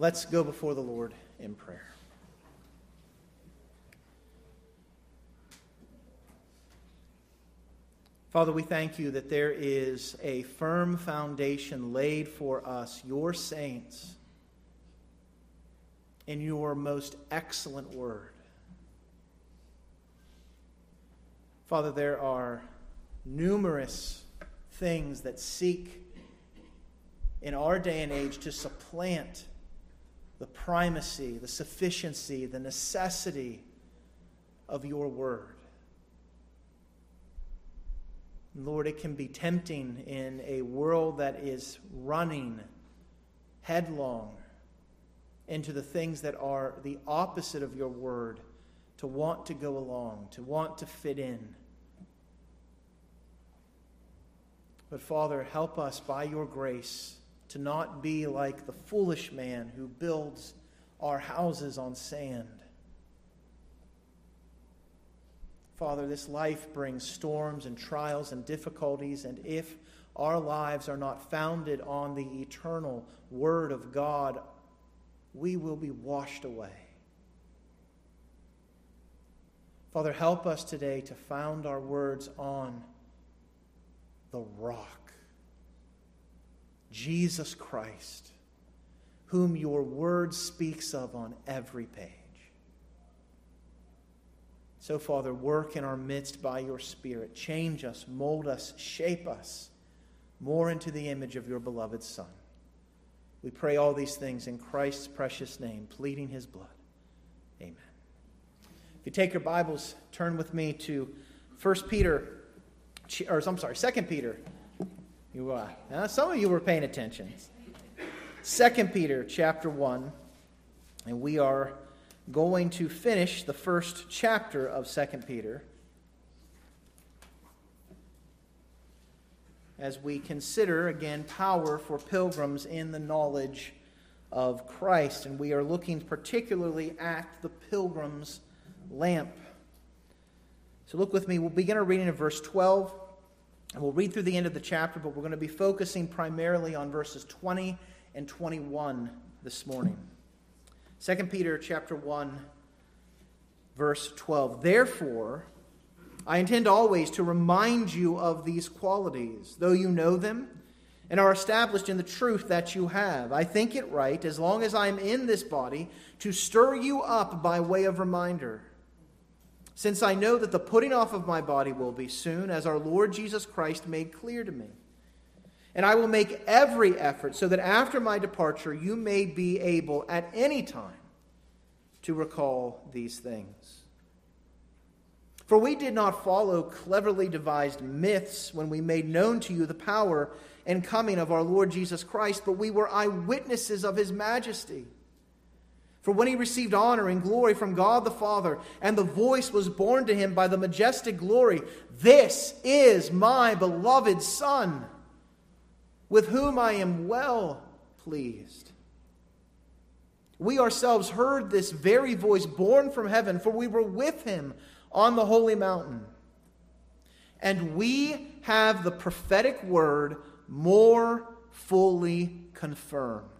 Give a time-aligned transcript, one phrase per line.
[0.00, 1.92] Let's go before the Lord in prayer.
[8.30, 14.14] Father, we thank you that there is a firm foundation laid for us, your saints,
[16.26, 18.32] in your most excellent word.
[21.66, 22.62] Father, there are
[23.26, 24.22] numerous
[24.72, 26.02] things that seek
[27.42, 29.44] in our day and age to supplant
[30.40, 33.62] the primacy, the sufficiency, the necessity
[34.68, 35.54] of your word.
[38.56, 42.58] Lord, it can be tempting in a world that is running
[43.60, 44.34] headlong
[45.46, 48.40] into the things that are the opposite of your word
[48.96, 51.54] to want to go along, to want to fit in.
[54.88, 57.19] But Father, help us by your grace
[57.50, 60.54] to not be like the foolish man who builds
[61.00, 62.48] our houses on sand.
[65.76, 69.76] Father, this life brings storms and trials and difficulties, and if
[70.14, 74.40] our lives are not founded on the eternal Word of God,
[75.32, 76.72] we will be washed away.
[79.92, 82.84] Father, help us today to found our words on
[84.30, 84.99] the rock,
[86.90, 88.30] Jesus Christ,
[89.26, 92.08] whom your word speaks of on every page.
[94.80, 97.34] So, Father, work in our midst by your Spirit.
[97.34, 99.70] Change us, mold us, shape us
[100.40, 102.26] more into the image of your beloved Son.
[103.42, 106.66] We pray all these things in Christ's precious name, pleading his blood.
[107.60, 107.76] Amen.
[109.00, 111.08] If you take your Bibles, turn with me to
[111.62, 112.40] 1 Peter
[113.28, 114.38] or I'm sorry, Second Peter.
[115.32, 117.32] You uh, now some of you were paying attention.
[118.42, 120.10] Second Peter chapter one,
[121.06, 121.74] and we are
[122.32, 125.62] going to finish the first chapter of Second Peter
[129.78, 133.72] as we consider again power for pilgrims in the knowledge
[134.32, 138.40] of Christ, and we are looking particularly at the pilgrim's
[138.90, 139.30] lamp.
[140.86, 141.38] So look with me.
[141.38, 142.99] We'll begin our reading in verse 12.
[143.74, 146.08] And we'll read through the end of the chapter, but we're going to be focusing
[146.08, 147.78] primarily on verses 20
[148.14, 149.10] and 21
[149.42, 149.96] this morning.
[151.04, 152.38] 2 Peter chapter 1
[153.76, 154.62] verse 12.
[154.62, 155.44] Therefore,
[156.26, 160.48] I intend always to remind you of these qualities, though you know them
[161.10, 163.32] and are established in the truth that you have.
[163.32, 165.88] I think it right, as long as I am in this body,
[166.20, 168.62] to stir you up by way of reminder
[169.80, 172.78] since I know that the putting off of my body will be soon, as our
[172.78, 174.66] Lord Jesus Christ made clear to me.
[175.74, 180.04] And I will make every effort so that after my departure you may be able
[180.06, 181.00] at any time
[182.02, 183.80] to recall these things.
[185.46, 189.72] For we did not follow cleverly devised myths when we made known to you the
[189.72, 190.28] power
[190.66, 194.84] and coming of our Lord Jesus Christ, but we were eyewitnesses of his majesty.
[196.02, 199.68] For when he received honor and glory from God the Father, and the voice was
[199.68, 201.60] borne to him by the majestic glory,
[201.98, 204.86] This is my beloved Son,
[206.08, 207.62] with whom I am well
[207.98, 208.72] pleased.
[210.38, 214.54] We ourselves heard this very voice borne from heaven, for we were with him
[214.90, 216.06] on the holy mountain.
[217.40, 220.16] And we have the prophetic word
[220.48, 223.39] more fully confirmed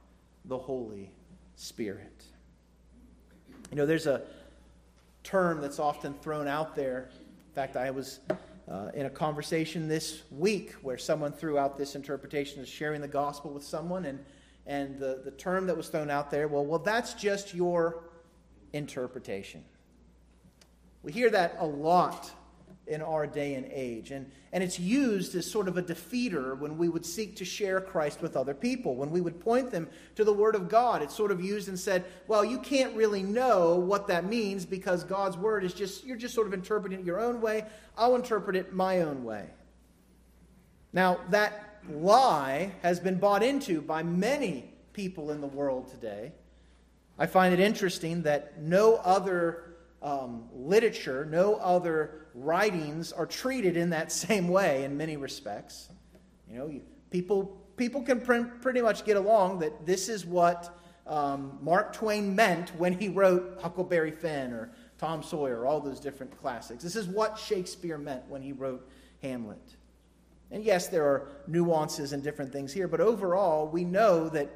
[0.45, 1.11] the Holy
[1.55, 2.23] Spirit.
[3.69, 4.21] You know, there's a
[5.23, 7.09] term that's often thrown out there.
[7.47, 8.19] In fact, I was
[8.69, 13.07] uh, in a conversation this week where someone threw out this interpretation of sharing the
[13.07, 14.19] gospel with someone, and,
[14.65, 18.03] and the, the term that was thrown out there, well, well, that's just your
[18.73, 19.63] interpretation.
[21.03, 22.31] We hear that a lot
[22.87, 24.11] in our day and age.
[24.11, 27.79] And, and it's used as sort of a defeater when we would seek to share
[27.79, 28.95] Christ with other people.
[28.95, 31.79] When we would point them to the Word of God, it's sort of used and
[31.79, 36.17] said, well, you can't really know what that means because God's Word is just, you're
[36.17, 37.65] just sort of interpreting it your own way.
[37.97, 39.45] I'll interpret it my own way.
[40.91, 46.33] Now, that lie has been bought into by many people in the world today.
[47.17, 49.70] I find it interesting that no other
[50.01, 55.89] um, literature, no other writings are treated in that same way in many respects.
[56.49, 60.77] You know, you, people, people can pr- pretty much get along that this is what
[61.07, 66.37] um, Mark Twain meant when he wrote Huckleberry Finn or Tom Sawyer, all those different
[66.39, 66.83] classics.
[66.83, 68.87] This is what Shakespeare meant when he wrote
[69.21, 69.75] Hamlet.
[70.51, 74.49] And yes, there are nuances and different things here, but overall, we know that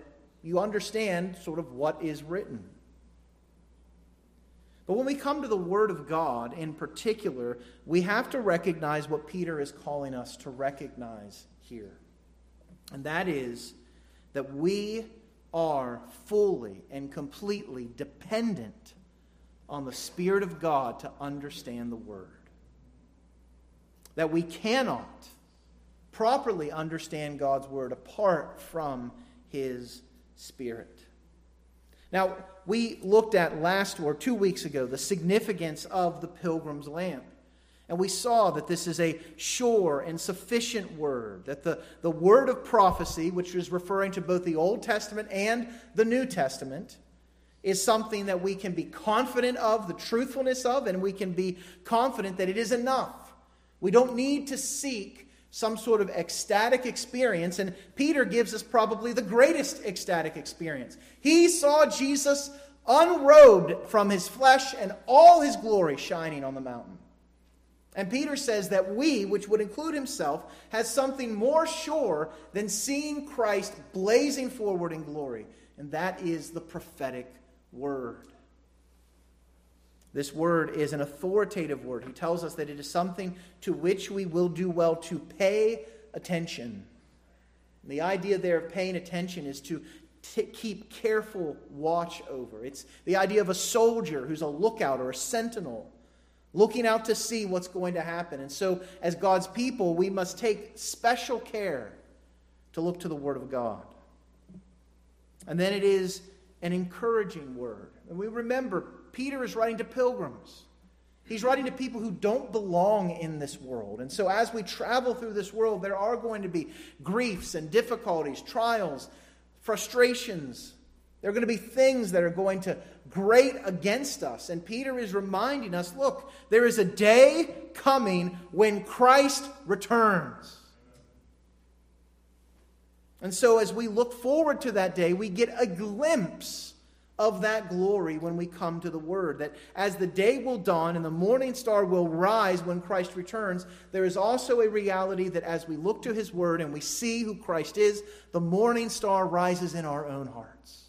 [0.43, 2.63] you understand sort of what is written.
[4.87, 9.09] But when we come to the Word of God in particular, we have to recognize
[9.09, 11.97] what Peter is calling us to recognize here.
[12.91, 13.73] And that is
[14.33, 15.05] that we
[15.53, 18.93] are fully and completely dependent
[19.67, 22.27] on the Spirit of God to understand the Word.
[24.13, 25.27] That we cannot
[26.11, 29.11] properly understand God's Word apart from
[29.49, 30.03] His
[30.35, 31.04] Spirit.
[32.11, 32.35] Now,
[32.65, 37.23] we looked at last or two weeks ago the significance of the pilgrim's lamp.
[37.87, 42.49] And we saw that this is a sure and sufficient word, that the, the word
[42.49, 46.97] of prophecy, which is referring to both the Old Testament and the New Testament,
[47.61, 51.57] is something that we can be confident of, the truthfulness of, and we can be
[51.83, 53.33] confident that it is enough.
[53.81, 55.24] We don't need to seek
[55.55, 60.97] some sort of ecstatic experience, and Peter gives us probably the greatest ecstatic experience.
[61.21, 62.51] He saw Jesus
[62.85, 66.97] unrobed from his flesh and all his glory shining on the mountain.
[67.95, 73.25] And Peter says that we, which would include himself, has something more sure than seeing
[73.25, 75.45] Christ blazing forward in glory,
[75.77, 77.33] and that is the prophetic
[77.71, 78.27] word.
[80.15, 82.05] This word is an authoritative word.
[82.05, 85.87] He tells us that it is something to which we will do well to pay
[86.13, 86.85] attention.
[87.83, 89.83] And the idea there of paying attention is to
[90.21, 92.63] t- keep careful watch over.
[92.63, 95.91] It's the idea of a soldier who's a lookout or a sentinel
[96.53, 98.39] looking out to see what's going to happen.
[98.39, 101.91] And so, as God's people, we must take special care
[102.71, 103.83] to look to the Word of God.
[105.45, 106.21] And then it is
[106.61, 107.91] an encouraging word.
[108.09, 110.63] And we remember Peter is writing to pilgrims.
[111.23, 114.01] He's writing to people who don't belong in this world.
[114.01, 116.67] And so, as we travel through this world, there are going to be
[117.01, 119.07] griefs and difficulties, trials,
[119.61, 120.73] frustrations.
[121.21, 122.77] There are going to be things that are going to
[123.09, 124.49] grate against us.
[124.49, 130.57] And Peter is reminding us look, there is a day coming when Christ returns.
[133.21, 136.74] And so, as we look forward to that day, we get a glimpse
[137.17, 139.39] of that glory when we come to the Word.
[139.39, 143.65] That as the day will dawn and the morning star will rise when Christ returns,
[143.91, 147.23] there is also a reality that as we look to His Word and we see
[147.23, 150.83] who Christ is, the morning star rises in our own hearts.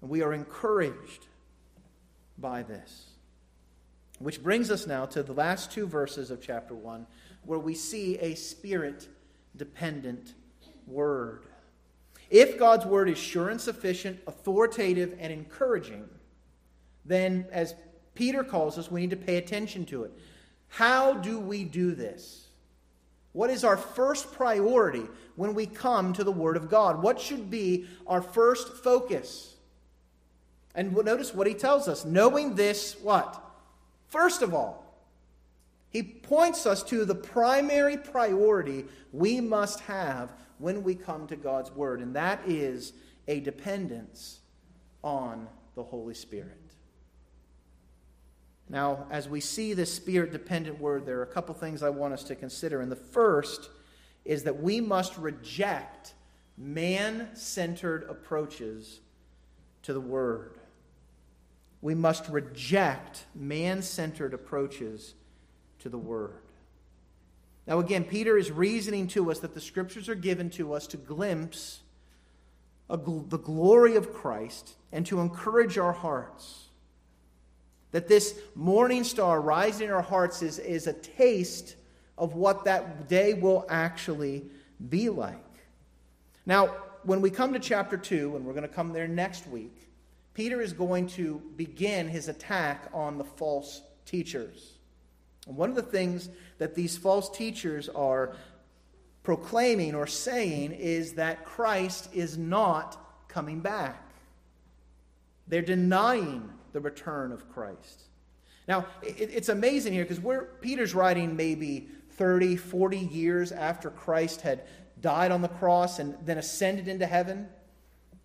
[0.00, 1.26] And we are encouraged
[2.38, 3.06] by this.
[4.18, 7.06] Which brings us now to the last two verses of chapter 1,
[7.44, 9.08] where we see a spirit
[9.56, 10.34] dependent
[10.86, 11.46] word.
[12.32, 16.08] If God's word is sure and sufficient, authoritative, and encouraging,
[17.04, 17.74] then, as
[18.14, 20.12] Peter calls us, we need to pay attention to it.
[20.68, 22.46] How do we do this?
[23.32, 25.06] What is our first priority
[25.36, 27.02] when we come to the Word of God?
[27.02, 29.56] What should be our first focus?
[30.74, 32.06] And notice what he tells us.
[32.06, 33.44] Knowing this, what?
[34.08, 34.86] First of all,
[35.90, 41.72] he points us to the primary priority we must have when we come to God's
[41.72, 42.92] Word, and that is
[43.26, 44.38] a dependence
[45.02, 46.58] on the Holy Spirit.
[48.68, 52.14] Now, as we see this spirit dependent word, there are a couple things I want
[52.14, 52.80] us to consider.
[52.80, 53.68] And the first
[54.24, 56.14] is that we must reject
[56.56, 59.00] man centered approaches
[59.82, 60.58] to the word.
[61.82, 65.14] We must reject man centered approaches
[65.80, 66.40] to the word.
[67.66, 70.96] Now, again, Peter is reasoning to us that the scriptures are given to us to
[70.96, 71.82] glimpse
[72.90, 76.68] gl- the glory of Christ and to encourage our hearts.
[77.92, 81.76] That this morning star rising in our hearts is, is a taste
[82.18, 84.44] of what that day will actually
[84.88, 85.38] be like.
[86.46, 86.68] Now,
[87.04, 89.88] when we come to chapter 2, and we're going to come there next week,
[90.34, 94.78] Peter is going to begin his attack on the false teachers.
[95.46, 98.36] And one of the things that these false teachers are
[99.22, 104.10] proclaiming or saying is that Christ is not coming back.
[105.48, 108.02] They're denying the return of Christ.
[108.68, 110.20] Now, it's amazing here because
[110.60, 114.62] Peter's writing maybe 30, 40 years after Christ had
[115.00, 117.48] died on the cross and then ascended into heaven.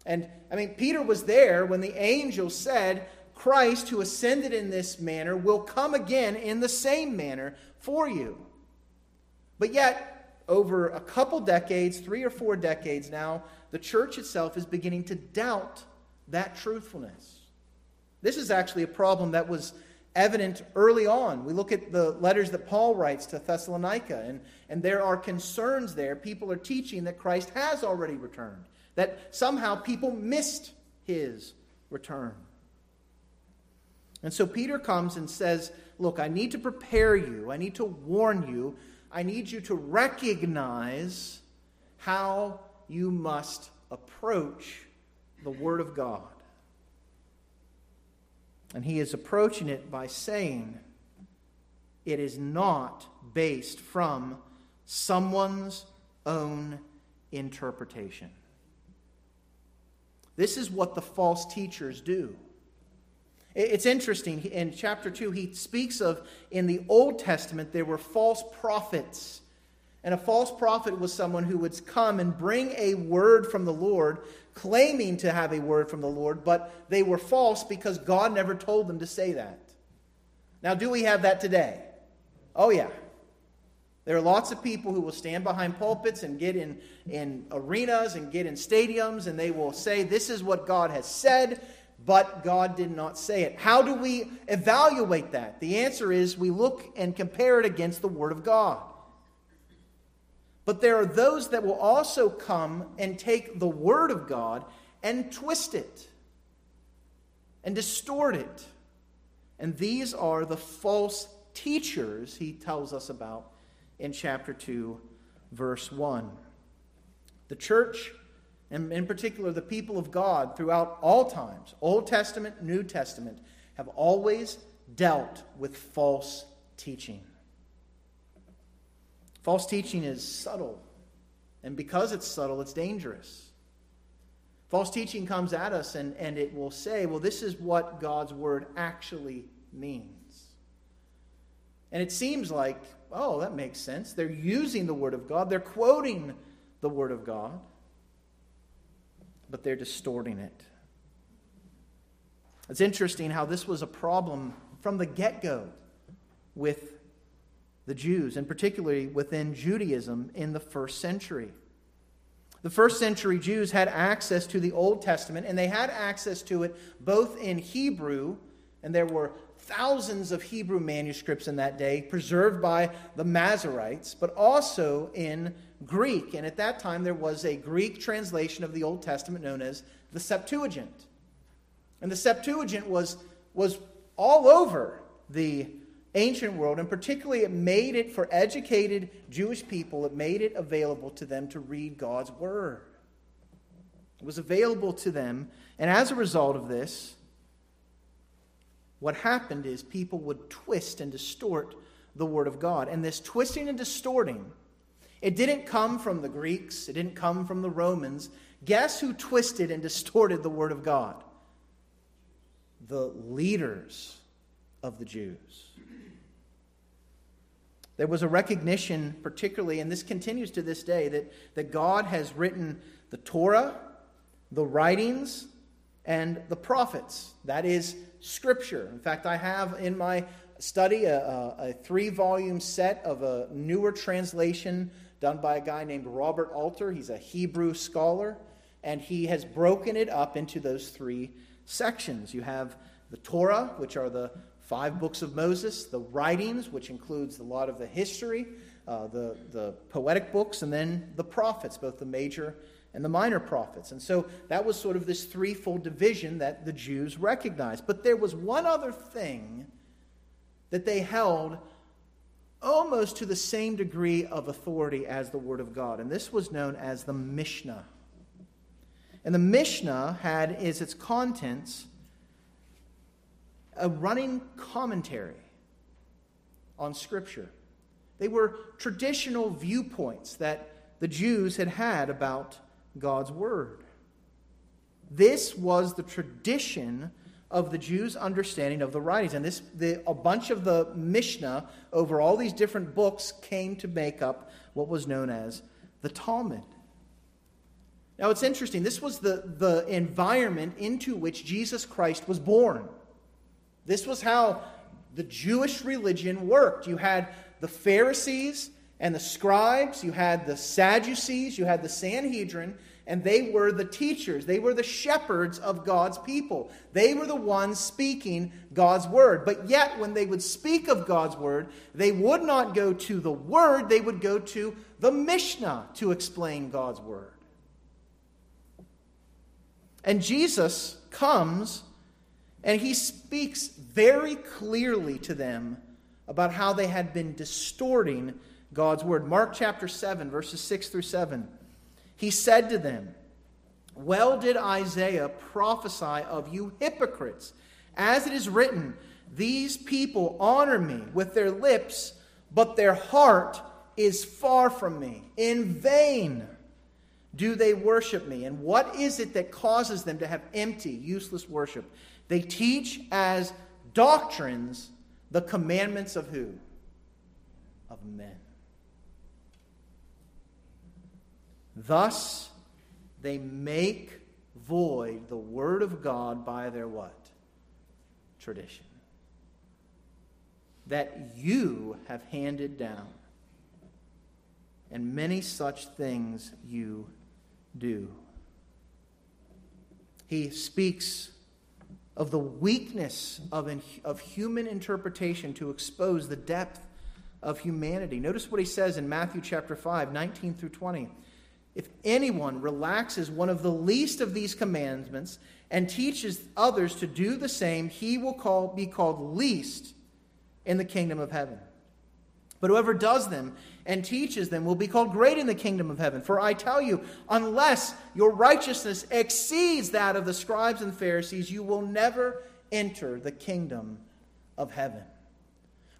[0.05, 3.07] And I mean, Peter was there when the angel said,
[3.37, 8.37] Christ, who ascended in this manner, will come again in the same manner for you.
[9.59, 14.65] But yet, over a couple decades, three or four decades now, the church itself is
[14.65, 15.83] beginning to doubt
[16.29, 17.39] that truthfulness.
[18.23, 19.73] This is actually a problem that was
[20.15, 21.45] evident early on.
[21.45, 25.93] We look at the letters that Paul writes to Thessalonica, and, and there are concerns
[25.93, 26.15] there.
[26.15, 28.65] People are teaching that Christ has already returned,
[28.95, 30.71] that somehow people missed
[31.03, 31.53] his
[31.91, 32.33] return.
[34.27, 37.85] And so Peter comes and says, Look, I need to prepare you, I need to
[37.85, 38.75] warn you,
[39.09, 41.39] I need you to recognize
[41.95, 44.81] how you must approach
[45.45, 46.27] the Word of God.
[48.75, 50.77] And he is approaching it by saying
[52.03, 54.39] it is not based from
[54.85, 55.85] someone's
[56.25, 56.79] own
[57.31, 58.29] interpretation.
[60.35, 62.35] This is what the false teachers do.
[63.57, 64.45] It's interesting.
[64.45, 66.21] In chapter 2, he speaks of
[66.51, 69.41] in the Old Testament, there were false prophets.
[70.03, 73.73] And a false prophet was someone who would come and bring a word from the
[73.73, 74.19] Lord,
[74.53, 78.53] claiming to have a word from the Lord, but they were false because God never
[78.53, 79.57] told them to say that.
[80.61, 81.81] Now, do we have that today?
[82.55, 82.89] Oh, yeah.
[84.05, 88.15] There are lots of people who will stand behind pulpits and get in, in arenas
[88.15, 91.59] and get in stadiums, and they will say, This is what God has said,
[92.05, 93.57] but God did not say it.
[93.57, 95.59] How do we evaluate that?
[95.59, 98.81] The answer is we look and compare it against the Word of God.
[100.65, 104.65] But there are those that will also come and take the Word of God
[105.01, 106.07] and twist it
[107.63, 108.65] and distort it.
[109.59, 113.51] And these are the false teachers he tells us about
[113.99, 114.99] in chapter 2,
[115.51, 116.31] verse 1.
[117.47, 118.11] The church
[118.69, 123.39] and in particular the people of God throughout all times, Old Testament, New Testament,
[123.75, 124.57] have always
[124.95, 126.45] dealt with false
[126.75, 127.21] teaching.
[129.43, 130.81] False teaching is subtle,
[131.63, 133.47] and because it's subtle, it's dangerous.
[134.69, 138.33] False teaching comes at us and, and it will say, well, this is what God's
[138.33, 140.43] word actually means.
[141.93, 144.11] And it seems like, oh, that makes sense.
[144.11, 146.33] They're using the word of God, they're quoting
[146.81, 147.59] the word of God
[149.49, 150.63] but they're distorting it.
[152.69, 155.69] It's interesting how this was a problem from the get go
[156.55, 156.93] with
[157.85, 161.53] the Jews, and particularly within Judaism in the first century.
[162.63, 166.63] The first century Jews had access to the Old Testament, and they had access to
[166.63, 168.35] it both in Hebrew,
[168.83, 174.33] and there were thousands of Hebrew manuscripts in that day preserved by the Masoretes, but
[174.35, 175.53] also in
[175.85, 176.33] Greek.
[176.33, 179.83] And at that time, there was a Greek translation of the Old Testament known as
[180.11, 181.05] the Septuagint.
[182.01, 183.17] And the Septuagint was,
[183.53, 183.77] was
[184.15, 185.67] all over the
[186.15, 191.11] ancient world, and particularly it made it for educated Jewish people, it made it available
[191.11, 192.81] to them to read God's Word.
[194.19, 197.13] It was available to them, and as a result of this,
[198.99, 201.75] what happened is people would twist and distort
[202.15, 202.87] the Word of God.
[202.87, 204.51] And this twisting and distorting
[205.21, 208.29] it didn't come from the Greeks, it didn't come from the Romans.
[208.65, 211.23] Guess who twisted and distorted the Word of God?
[212.87, 214.17] The leaders
[214.83, 215.67] of the Jews.
[217.97, 222.31] There was a recognition, particularly, and this continues to this day, that, that God has
[222.33, 223.73] written the Torah,
[224.51, 225.47] the writings,
[226.05, 227.33] and the prophets.
[227.45, 228.89] That is Scripture.
[228.93, 230.25] In fact, I have in my
[230.59, 235.83] study a, a, a three volume set of a newer translation done by a guy
[235.83, 236.91] named Robert Alter.
[236.91, 238.37] He's a Hebrew scholar,
[238.83, 241.31] and he has broken it up into those three
[241.65, 242.33] sections.
[242.33, 242.75] You have
[243.09, 244.31] the Torah, which are the
[244.61, 248.45] five books of Moses, the writings, which includes a lot of the history,
[248.87, 252.55] uh, the, the poetic books, and then the prophets, both the major
[252.93, 253.91] and the minor prophets.
[253.91, 257.85] And so that was sort of this threefold division that the Jews recognized.
[257.87, 259.67] But there was one other thing
[260.69, 261.57] that they held
[262.61, 265.99] almost to the same degree of authority as the Word of God.
[265.99, 267.85] And this was known as the Mishnah.
[269.23, 271.85] And the Mishnah had as its contents
[273.75, 275.35] a running commentary
[276.79, 277.49] on Scripture.
[278.19, 282.57] They were traditional viewpoints that the Jews had had about
[282.97, 283.83] God's Word.
[285.11, 287.11] This was the tradition
[287.49, 289.33] of the Jews' understanding of the writings.
[289.33, 293.87] And this, the, a bunch of the Mishnah over all these different books came to
[293.87, 295.61] make up what was known as
[296.01, 296.63] the Talmud.
[298.19, 298.83] Now it's interesting.
[298.83, 302.87] This was the, the environment into which Jesus Christ was born.
[303.85, 304.61] This was how
[305.15, 306.87] the Jewish religion worked.
[306.87, 307.29] You had
[307.61, 313.49] the Pharisees and the scribes, you had the Sadducees, you had the Sanhedrin, and they
[313.51, 314.45] were the teachers.
[314.45, 316.69] They were the shepherds of God's people.
[316.91, 319.45] They were the ones speaking God's word.
[319.45, 323.31] But yet, when they would speak of God's word, they would not go to the
[323.31, 327.31] word, they would go to the Mishnah to explain God's word.
[330.03, 331.83] And Jesus comes
[332.63, 335.77] and he speaks very clearly to them
[336.27, 338.33] about how they had been distorting
[338.73, 339.27] God's word.
[339.27, 341.47] Mark chapter 7, verses 6 through 7.
[342.17, 343.15] He said to them,
[343.95, 347.53] Well did Isaiah prophesy of you hypocrites,
[347.95, 348.95] as it is written,
[349.35, 352.13] These people honor me with their lips,
[352.53, 353.61] but their heart
[353.95, 355.23] is far from me.
[355.37, 356.47] In vain
[357.37, 358.45] do they worship me.
[358.45, 361.85] And what is it that causes them to have empty, useless worship?
[362.27, 363.53] They teach as
[363.93, 364.89] doctrines
[365.31, 366.53] the commandments of who?
[367.89, 368.35] Of men.
[371.85, 372.49] Thus,
[373.21, 374.11] they make
[374.67, 377.13] void the word of God by their what?
[378.39, 378.85] Tradition.
[380.87, 383.07] That you have handed down.
[384.89, 387.07] And many such things you
[387.77, 388.09] do.
[390.27, 391.29] He speaks
[392.15, 396.81] of the weakness of, in, of human interpretation to expose the depth
[397.43, 398.19] of humanity.
[398.19, 401.09] Notice what he says in Matthew chapter 5, 19 through 20.
[401.77, 405.37] If anyone relaxes one of the least of these commandments
[405.69, 409.93] and teaches others to do the same, he will call, be called least
[410.65, 411.59] in the kingdom of heaven.
[412.59, 413.55] But whoever does them
[413.85, 416.23] and teaches them will be called great in the kingdom of heaven.
[416.23, 421.61] For I tell you, unless your righteousness exceeds that of the scribes and Pharisees, you
[421.61, 423.99] will never enter the kingdom
[424.57, 425.03] of heaven.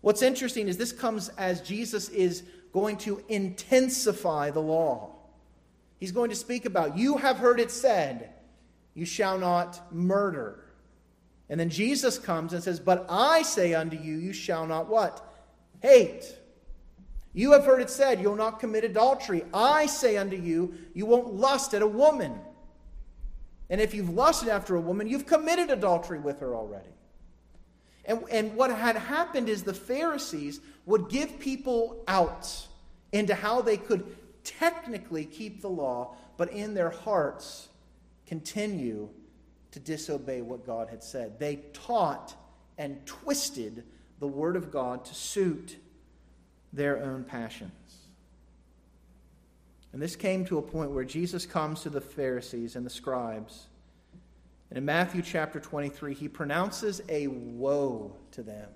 [0.02, 2.42] What's interesting is this comes as Jesus is
[2.74, 5.17] going to intensify the law.
[6.00, 8.34] He's going to speak about, You have heard it said,
[8.98, 10.64] you shall not murder.
[11.50, 15.24] And then Jesus comes and says, But I say unto you, you shall not what?
[15.82, 16.36] Hate.
[17.32, 19.44] You have heard it said, You'll not commit adultery.
[19.54, 22.40] I say unto you, you won't lust at a woman.
[23.70, 26.90] And if you've lusted after a woman, you've committed adultery with her already.
[28.04, 32.50] And, and what had happened is the Pharisees would give people out
[33.12, 34.06] into how they could
[34.48, 37.68] technically keep the law, but in their hearts
[38.26, 39.10] continue
[39.72, 41.38] to disobey what God had said.
[41.38, 42.34] They taught
[42.78, 43.84] and twisted
[44.20, 45.78] the Word of God to suit
[46.72, 47.72] their own passions.
[49.94, 53.68] And this came to a point where Jesus comes to the Pharisees and the scribes.
[54.70, 58.70] And in Matthew chapter 23, he pronounces a woe to them.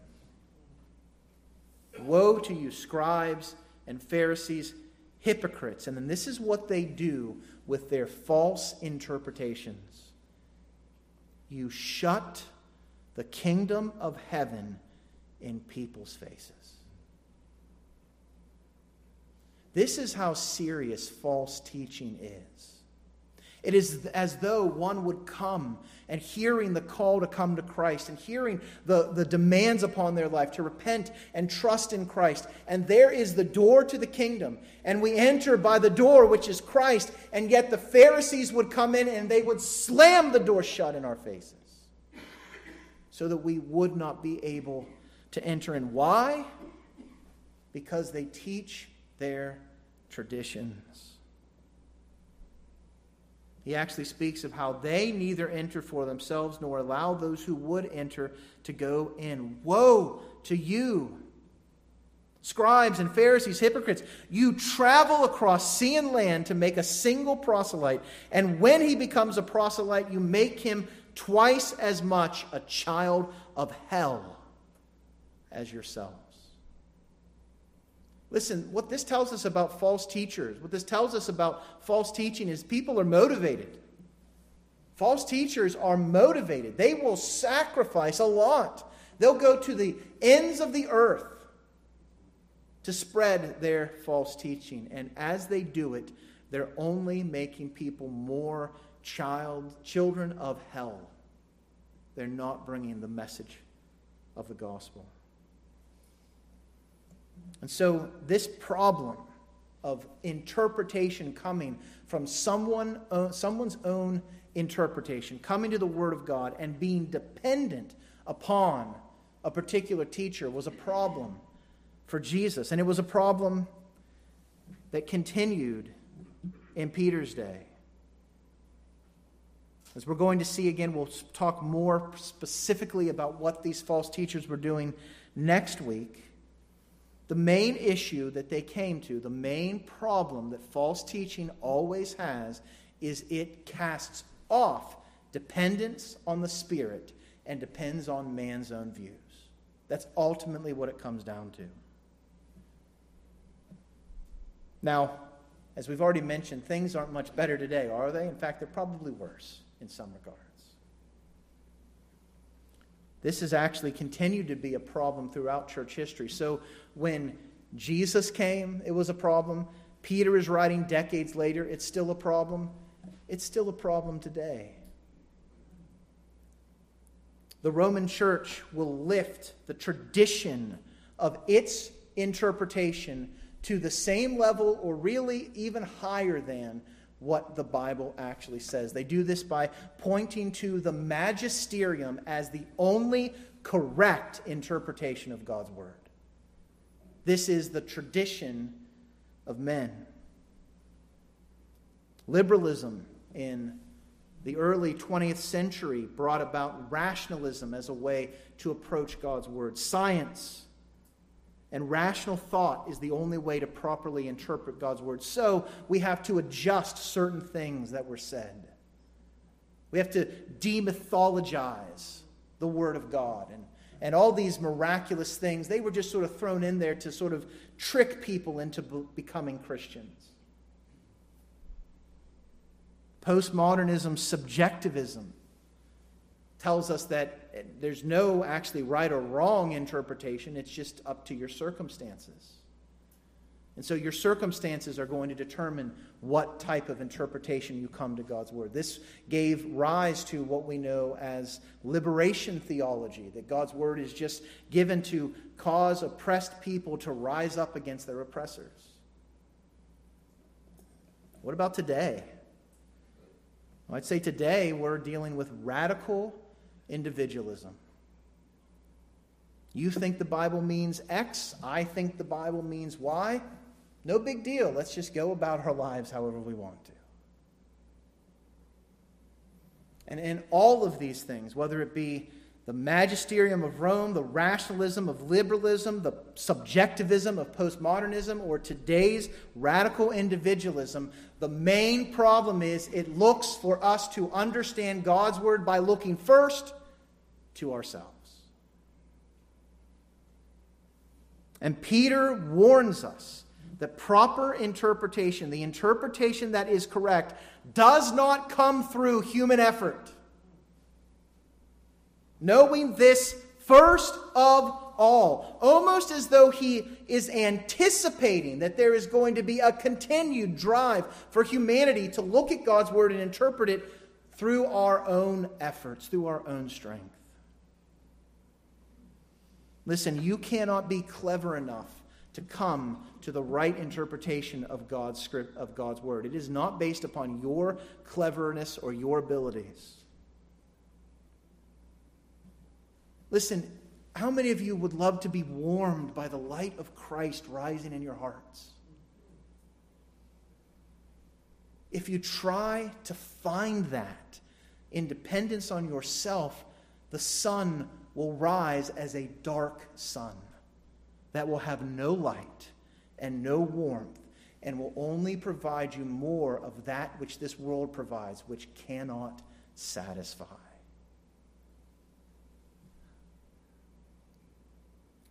[1.99, 3.55] Woe to you, scribes
[3.87, 4.73] and Pharisees,
[5.21, 5.87] hypocrites.
[5.87, 10.11] And then this is what they do with their false interpretations
[11.51, 12.41] you shut
[13.15, 14.79] the kingdom of heaven
[15.41, 16.77] in people's faces.
[19.73, 22.80] This is how serious false teaching is.
[23.63, 25.77] It is as though one would come
[26.09, 30.27] and hearing the call to come to Christ and hearing the, the demands upon their
[30.27, 32.47] life to repent and trust in Christ.
[32.67, 34.57] And there is the door to the kingdom.
[34.83, 37.11] And we enter by the door, which is Christ.
[37.31, 41.05] And yet the Pharisees would come in and they would slam the door shut in
[41.05, 41.53] our faces
[43.11, 44.87] so that we would not be able
[45.31, 45.93] to enter in.
[45.93, 46.45] Why?
[47.73, 49.59] Because they teach their
[50.09, 51.10] traditions.
[53.63, 57.89] He actually speaks of how they neither enter for themselves nor allow those who would
[57.93, 58.31] enter
[58.63, 59.59] to go in.
[59.63, 61.19] Woe to you,
[62.41, 64.01] scribes and Pharisees, hypocrites!
[64.29, 69.37] You travel across sea and land to make a single proselyte, and when he becomes
[69.37, 74.37] a proselyte, you make him twice as much a child of hell
[75.51, 76.30] as yourself.
[78.31, 82.47] Listen, what this tells us about false teachers, what this tells us about false teaching
[82.47, 83.77] is people are motivated.
[84.95, 86.77] False teachers are motivated.
[86.77, 88.89] They will sacrifice a lot.
[89.19, 91.25] They'll go to the ends of the earth
[92.83, 94.87] to spread their false teaching.
[94.91, 96.11] And as they do it,
[96.51, 98.71] they're only making people more
[99.03, 100.99] child, children of hell.
[102.15, 103.59] They're not bringing the message
[104.37, 105.05] of the gospel.
[107.61, 109.17] And so, this problem
[109.83, 111.77] of interpretation coming
[112.07, 114.21] from someone, uh, someone's own
[114.55, 117.95] interpretation, coming to the Word of God and being dependent
[118.27, 118.93] upon
[119.43, 121.39] a particular teacher was a problem
[122.07, 122.71] for Jesus.
[122.71, 123.67] And it was a problem
[124.91, 125.89] that continued
[126.75, 127.61] in Peter's day.
[129.95, 134.47] As we're going to see again, we'll talk more specifically about what these false teachers
[134.47, 134.93] were doing
[135.35, 136.23] next week.
[137.31, 142.61] The main issue that they came to, the main problem that false teaching always has,
[142.99, 144.97] is it casts off
[145.31, 147.13] dependence on the Spirit
[147.45, 149.13] and depends on man's own views.
[149.87, 151.63] That's ultimately what it comes down to.
[154.81, 155.17] Now,
[155.77, 158.27] as we've already mentioned, things aren't much better today, are they?
[158.27, 160.50] In fact, they're probably worse in some regards.
[163.21, 166.29] This has actually continued to be a problem throughout church history.
[166.29, 166.61] So
[166.95, 167.37] when
[167.75, 169.67] Jesus came, it was a problem.
[170.01, 172.69] Peter is writing decades later, it's still a problem.
[173.27, 174.75] It's still a problem today.
[177.61, 180.79] The Roman church will lift the tradition
[181.19, 186.81] of its interpretation to the same level or really even higher than
[187.21, 188.91] what the Bible actually says.
[188.91, 195.69] They do this by pointing to the magisterium as the only correct interpretation of God's
[195.69, 195.93] Word.
[197.23, 198.73] This is the tradition
[199.45, 200.07] of men.
[202.27, 203.05] Liberalism
[203.35, 203.79] in
[204.43, 209.77] the early 20th century brought about rationalism as a way to approach God's Word.
[209.77, 210.65] Science
[211.71, 215.23] and rational thought is the only way to properly interpret God's word.
[215.23, 218.67] So we have to adjust certain things that were said.
[219.91, 220.25] We have to
[220.59, 222.19] demythologize
[222.59, 223.51] the word of God.
[223.51, 223.63] And,
[224.01, 227.33] and all these miraculous things, they were just sort of thrown in there to sort
[227.33, 227.45] of
[227.77, 230.27] trick people into becoming Christians.
[233.21, 235.33] Postmodernism, subjectivism,
[236.61, 241.33] tells us that eh, there's no actually right or wrong interpretation, it's just up to
[241.33, 242.53] your circumstances.
[243.77, 248.21] And so your circumstances are going to determine what type of interpretation you come to
[248.21, 248.73] God's Word.
[248.73, 254.43] This gave rise to what we know as liberation theology, that God's Word is just
[254.69, 258.71] given to cause oppressed people to rise up against their oppressors.
[261.41, 262.23] What about today?
[263.87, 266.35] Well, I'd say today we're dealing with radical
[266.91, 267.73] individualism.
[269.73, 273.41] You think the Bible means X, I think the Bible means Y.
[274.03, 274.71] No big deal.
[274.71, 276.91] Let's just go about our lives however we want to.
[280.07, 282.29] And in all of these things, whether it be
[282.65, 290.11] the magisterium of Rome, the rationalism of liberalism, the subjectivism of postmodernism, or today's radical
[290.11, 296.17] individualism, the main problem is it looks for us to understand God's word by looking
[296.17, 296.73] first
[297.55, 298.07] to ourselves.
[301.61, 303.43] And Peter warns us
[303.79, 307.33] that proper interpretation, the interpretation that is correct,
[307.73, 310.11] does not come through human effort.
[312.39, 319.35] Knowing this first of all, almost as though he is anticipating that there is going
[319.35, 323.83] to be a continued drive for humanity to look at God's word and interpret it
[324.33, 327.20] through our own efforts, through our own strength.
[329.85, 332.01] Listen, you cannot be clever enough
[332.33, 336.25] to come to the right interpretation of God's script of God's word.
[336.25, 339.95] It is not based upon your cleverness or your abilities.
[343.31, 343.79] Listen,
[344.15, 347.93] how many of you would love to be warmed by the light of Christ rising
[347.93, 348.71] in your hearts?
[351.91, 354.39] If you try to find that
[354.91, 356.65] in dependence on yourself,
[357.09, 360.33] the sun will rise as a dark sun
[361.33, 362.67] that will have no light
[363.19, 364.19] and no warmth
[364.63, 369.41] and will only provide you more of that which this world provides, which cannot
[369.75, 370.45] satisfy.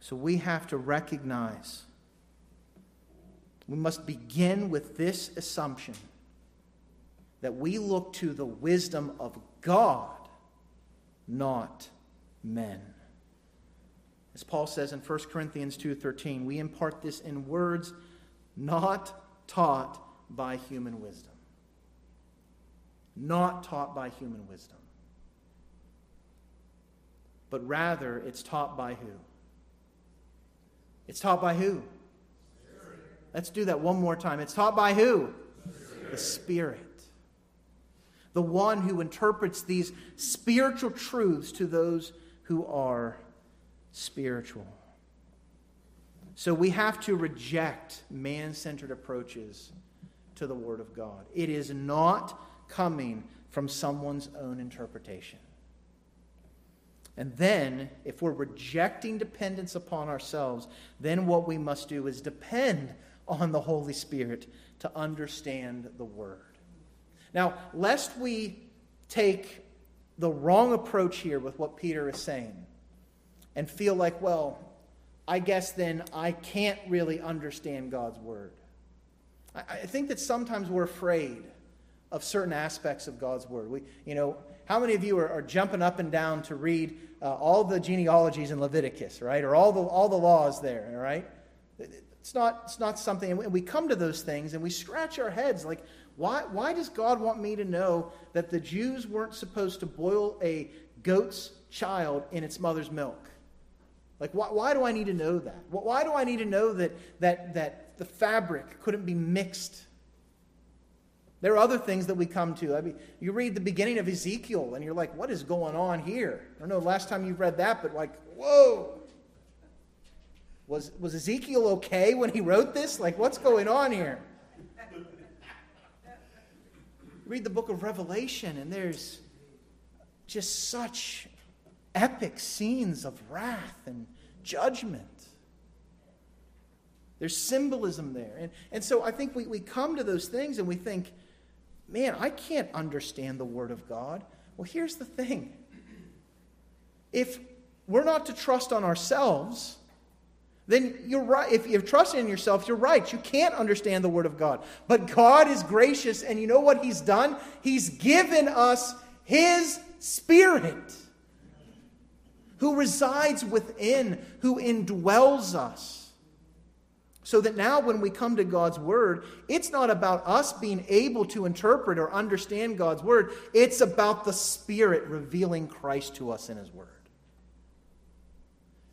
[0.01, 1.83] So we have to recognize,
[3.69, 5.95] we must begin with this assumption
[7.43, 10.11] that we look to the wisdom of God,
[11.29, 11.89] not
[12.43, 12.81] men.
[14.35, 17.93] As Paul says in 1 Corinthians 2:13, we impart this in words
[18.57, 19.13] not
[19.47, 20.01] taught
[20.31, 21.33] by human wisdom.
[23.17, 24.79] Not taught by human wisdom.
[27.51, 29.11] But rather it's taught by who?
[31.09, 31.83] It's taught by who?
[33.35, 34.41] Let's do that one more time.
[34.41, 35.35] It's taught by who?
[36.11, 36.87] The Spirit.
[38.33, 42.13] The one who interprets these spiritual truths to those
[42.51, 43.17] who are
[43.93, 44.67] spiritual.
[46.35, 49.71] So we have to reject man centered approaches
[50.35, 51.27] to the Word of God.
[51.33, 55.39] It is not coming from someone's own interpretation.
[57.17, 60.67] And then, if we're rejecting dependence upon ourselves,
[60.99, 62.93] then what we must do is depend
[63.29, 66.59] on the Holy Spirit to understand the Word.
[67.33, 68.59] Now, lest we
[69.09, 69.70] take
[70.21, 72.55] the wrong approach here with what Peter is saying
[73.57, 74.59] and feel like, well,
[75.27, 78.53] I guess then I can't really understand God's Word.
[79.55, 81.43] I, think that sometimes we're afraid
[82.13, 83.71] of certain aspects of God's Word.
[83.71, 86.97] We, you know, how many of you are, are jumping up and down to read
[87.23, 89.43] uh, all the genealogies in Leviticus, right?
[89.43, 91.27] Or all the, all the laws there, all right?
[92.21, 95.31] It's not, it's not something, and we come to those things and we scratch our
[95.31, 95.83] heads like,
[96.17, 100.39] why, why does God want me to know that the Jews weren't supposed to boil
[100.43, 100.71] a
[101.03, 103.31] goat's child in its mother's milk?
[104.19, 105.65] Like, why, why do I need to know that?
[105.71, 109.87] Why do I need to know that, that, that the fabric couldn't be mixed?
[111.41, 112.77] There are other things that we come to.
[112.77, 116.01] I mean, you read the beginning of Ezekiel and you're like, what is going on
[116.01, 116.49] here?
[116.57, 119.00] I don't know last time you've read that, but like, whoa.
[120.71, 123.01] Was, was Ezekiel okay when he wrote this?
[123.01, 124.21] Like, what's going on here?
[127.27, 129.19] read the book of Revelation, and there's
[130.29, 131.29] just such
[131.95, 134.07] epic scenes of wrath and
[134.45, 135.27] judgment.
[137.19, 138.37] There's symbolism there.
[138.39, 141.13] And, and so I think we, we come to those things and we think,
[141.89, 144.25] man, I can't understand the Word of God.
[144.57, 145.53] Well, here's the thing
[147.13, 147.41] if
[147.89, 149.77] we're not to trust on ourselves,
[150.71, 151.51] then you're right.
[151.51, 153.13] If you're trusting in yourself, you're right.
[153.13, 154.63] You can't understand the Word of God.
[154.87, 157.37] But God is gracious, and you know what He's done?
[157.61, 160.95] He's given us His Spirit,
[162.59, 166.13] who resides within, who indwells us.
[167.25, 171.25] So that now, when we come to God's Word, it's not about us being able
[171.27, 176.57] to interpret or understand God's Word, it's about the Spirit revealing Christ to us in
[176.57, 177.00] His Word.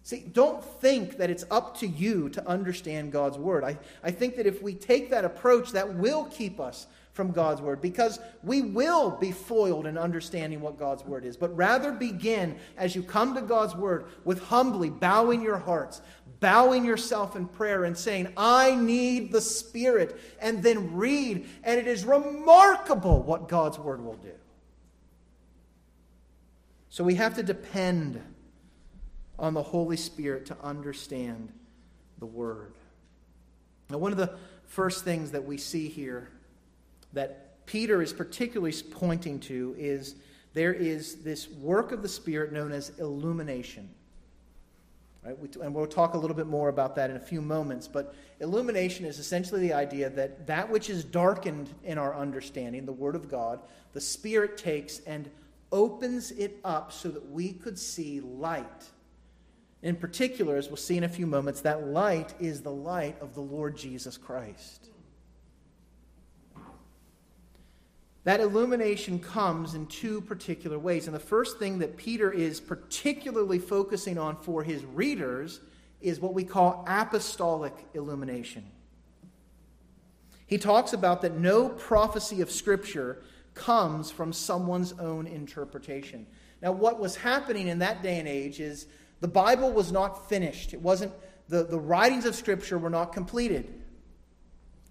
[0.07, 3.65] See, don't think that it's up to you to understand God's word.
[3.65, 7.59] I, I think that if we take that approach, that will keep us from God's
[7.59, 11.35] word because we will be foiled in understanding what God's word is.
[11.35, 15.99] But rather begin as you come to God's word with humbly bowing your hearts,
[16.39, 21.49] bowing yourself in prayer, and saying, I need the Spirit, and then read.
[21.65, 24.31] And it is remarkable what God's word will do.
[26.87, 28.21] So we have to depend
[29.39, 31.51] on the Holy Spirit to understand
[32.19, 32.73] the Word.
[33.89, 36.29] Now, one of the first things that we see here
[37.13, 40.15] that Peter is particularly pointing to is
[40.53, 43.89] there is this work of the Spirit known as illumination.
[45.23, 45.37] Right?
[45.61, 47.87] and we'll talk a little bit more about that in a few moments.
[47.87, 52.93] But illumination is essentially the idea that that which is darkened in our understanding, the
[52.93, 53.59] Word of God,
[53.93, 55.29] the Spirit takes and
[55.71, 58.85] opens it up so that we could see light
[59.81, 63.35] in particular, as we'll see in a few moments, that light is the light of
[63.35, 64.89] the Lord Jesus Christ.
[68.23, 71.07] That illumination comes in two particular ways.
[71.07, 75.61] And the first thing that Peter is particularly focusing on for his readers
[76.01, 78.65] is what we call apostolic illumination.
[80.45, 83.21] He talks about that no prophecy of Scripture
[83.53, 86.27] comes from someone's own interpretation.
[86.61, 88.87] Now, what was happening in that day and age is
[89.19, 90.73] the Bible was not finished.
[90.73, 91.13] It wasn't,
[91.47, 93.73] the, the writings of Scripture were not completed.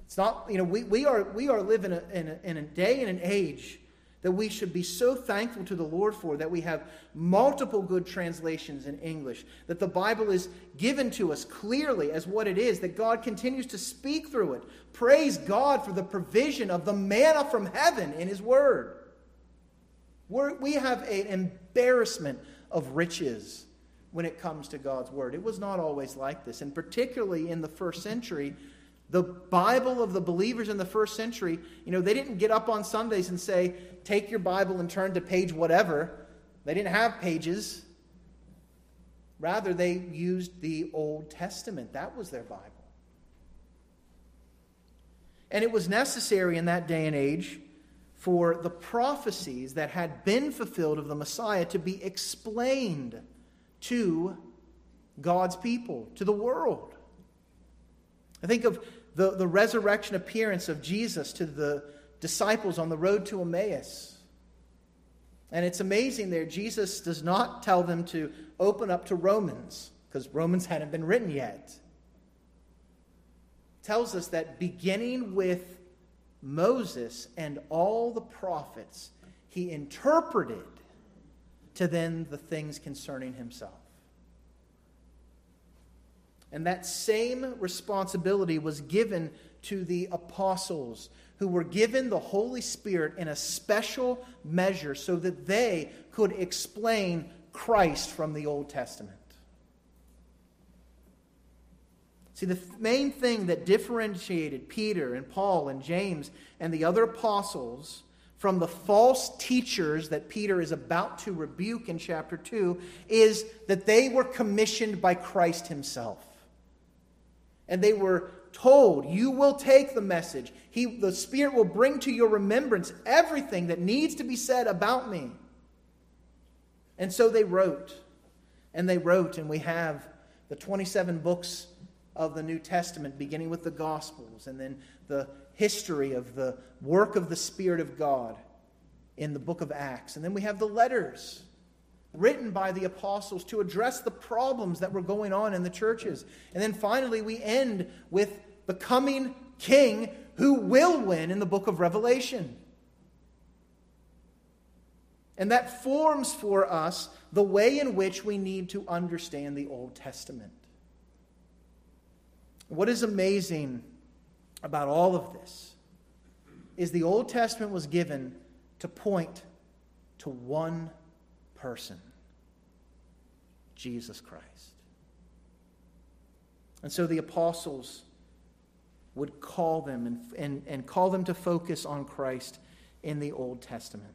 [0.04, 2.56] It's not, you know, we, we are, we are living in a, in, a, in
[2.58, 3.80] a day and an age
[4.22, 8.04] that we should be so thankful to the Lord for that we have multiple good
[8.04, 12.80] translations in English, that the Bible is given to us clearly as what it is,
[12.80, 14.64] that God continues to speak through it.
[14.92, 18.96] Praise God for the provision of the manna from heaven in His Word.
[20.28, 22.40] We're, we have an embarrassment
[22.72, 23.65] of riches
[24.16, 25.34] when it comes to God's Word.
[25.34, 26.62] It was not always like this.
[26.62, 28.56] And particularly in the first century,
[29.10, 32.70] the Bible of the believers in the first century, you know, they didn't get up
[32.70, 33.74] on Sundays and say,
[34.04, 36.26] take your Bible and turn to page whatever.
[36.64, 37.84] They didn't have pages.
[39.38, 41.92] Rather, they used the Old Testament.
[41.92, 42.62] That was their Bible.
[45.50, 47.60] And it was necessary in that day and age
[48.14, 53.20] for the prophecies that had been fulfilled of the Messiah to be explained
[53.88, 54.36] to
[55.20, 56.94] God's people, to the world.
[58.42, 61.84] I think of the, the resurrection appearance of Jesus to the
[62.20, 64.18] disciples on the road to Emmaus.
[65.52, 70.28] And it's amazing there, Jesus does not tell them to open up to Romans, because
[70.28, 71.72] Romans hadn't been written yet.
[73.86, 75.78] tells us that beginning with
[76.42, 79.10] Moses and all the prophets,
[79.48, 80.64] he interpreted
[81.76, 83.78] to then the things concerning himself.
[86.52, 89.30] And that same responsibility was given
[89.62, 95.46] to the apostles, who were given the Holy Spirit in a special measure so that
[95.46, 99.18] they could explain Christ from the Old Testament.
[102.34, 108.02] See, the main thing that differentiated Peter and Paul and James and the other apostles
[108.38, 113.86] from the false teachers that Peter is about to rebuke in chapter 2 is that
[113.86, 116.24] they were commissioned by Christ himself.
[117.68, 120.52] And they were told, You will take the message.
[120.70, 125.10] He, the Spirit will bring to your remembrance everything that needs to be said about
[125.10, 125.30] me.
[126.98, 127.94] And so they wrote.
[128.74, 130.06] And they wrote, and we have
[130.50, 131.66] the 27 books
[132.14, 137.16] of the New Testament, beginning with the Gospels, and then the history of the work
[137.16, 138.36] of the Spirit of God
[139.16, 140.16] in the book of Acts.
[140.16, 141.42] And then we have the letters
[142.12, 146.24] written by the apostles to address the problems that were going on in the churches.
[146.54, 151.66] And then finally, we end with the coming king who will win in the book
[151.66, 152.56] of Revelation.
[155.38, 159.94] And that forms for us the way in which we need to understand the Old
[159.94, 160.52] Testament.
[162.68, 163.82] What is amazing
[164.66, 165.74] about all of this
[166.76, 168.34] is the Old Testament was given
[168.80, 169.44] to point
[170.18, 170.90] to one
[171.54, 172.00] person
[173.76, 174.44] Jesus Christ.
[176.82, 178.02] And so the apostles
[179.14, 182.58] would call them and, and, and call them to focus on Christ
[183.04, 184.14] in the Old Testament.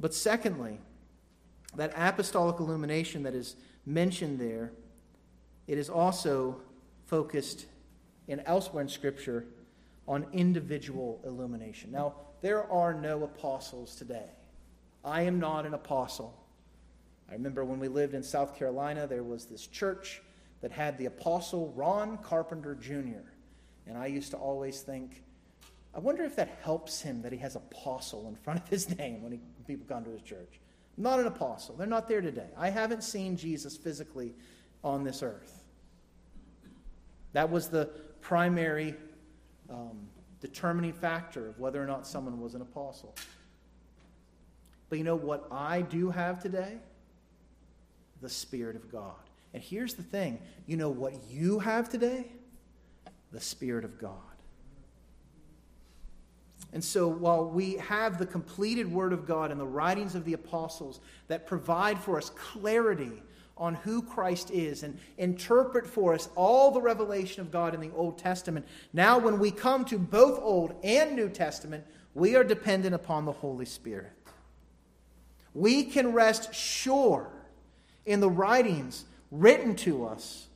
[0.00, 0.80] But secondly,
[1.76, 3.54] that apostolic illumination that is
[3.86, 4.72] mentioned there,
[5.68, 6.60] it is also
[7.06, 7.66] focused
[8.28, 9.46] in elsewhere in Scripture
[10.06, 11.90] on individual illumination.
[11.90, 14.30] Now, there are no apostles today.
[15.04, 16.34] I am not an apostle.
[17.28, 20.22] I remember when we lived in South Carolina, there was this church
[20.60, 23.28] that had the apostle Ron Carpenter Jr.
[23.86, 25.22] And I used to always think,
[25.94, 29.22] I wonder if that helps him that he has apostle in front of his name
[29.22, 30.60] when he, people come to his church.
[30.96, 31.76] not an apostle.
[31.76, 32.48] They're not there today.
[32.56, 34.34] I haven't seen Jesus physically
[34.82, 35.62] on this earth.
[37.32, 38.94] That was the primary
[39.70, 40.08] um,
[40.40, 43.14] determining factor of whether or not someone was an apostle.
[44.88, 46.78] But you know what I do have today?
[48.20, 49.14] The Spirit of God.
[49.54, 52.26] And here's the thing you know what you have today?
[53.32, 54.14] The Spirit of God.
[56.72, 60.34] And so, while we have the completed Word of God and the writings of the
[60.34, 63.22] apostles that provide for us clarity
[63.58, 67.92] on who Christ is and interpret for us all the revelation of God in the
[67.94, 68.66] Old Testament.
[68.92, 73.32] Now, when we come to both Old and New Testament, we are dependent upon the
[73.32, 74.12] Holy Spirit.
[75.54, 77.30] We can rest sure
[78.06, 80.46] in the writings written to us